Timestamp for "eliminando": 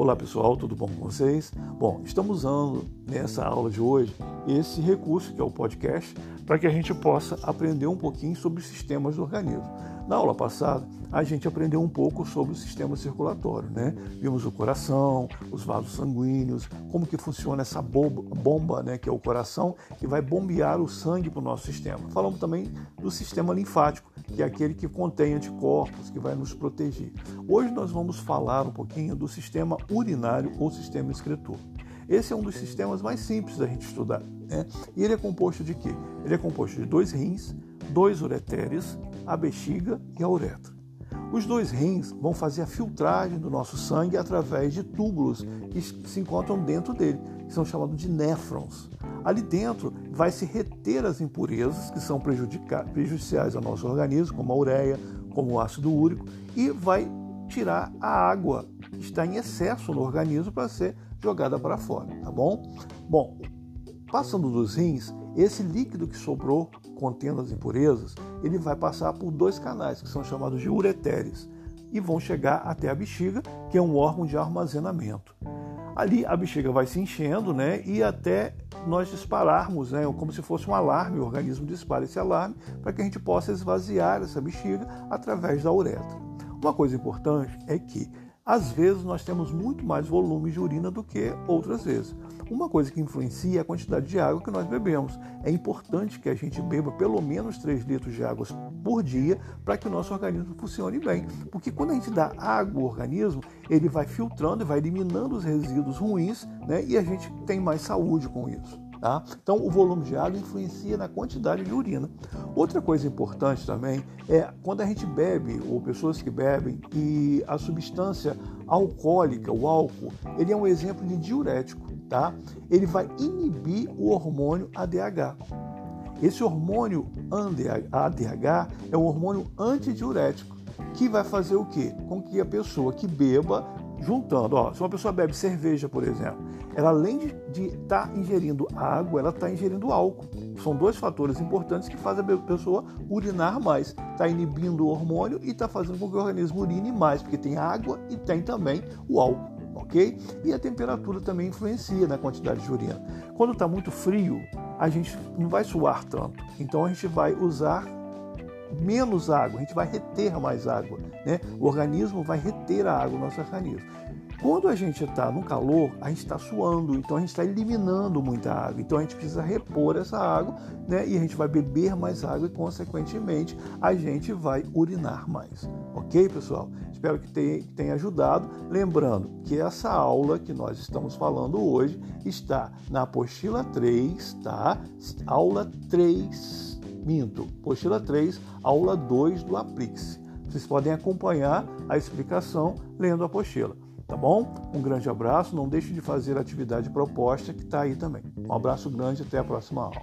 104.78-105.36, 167.44-168.22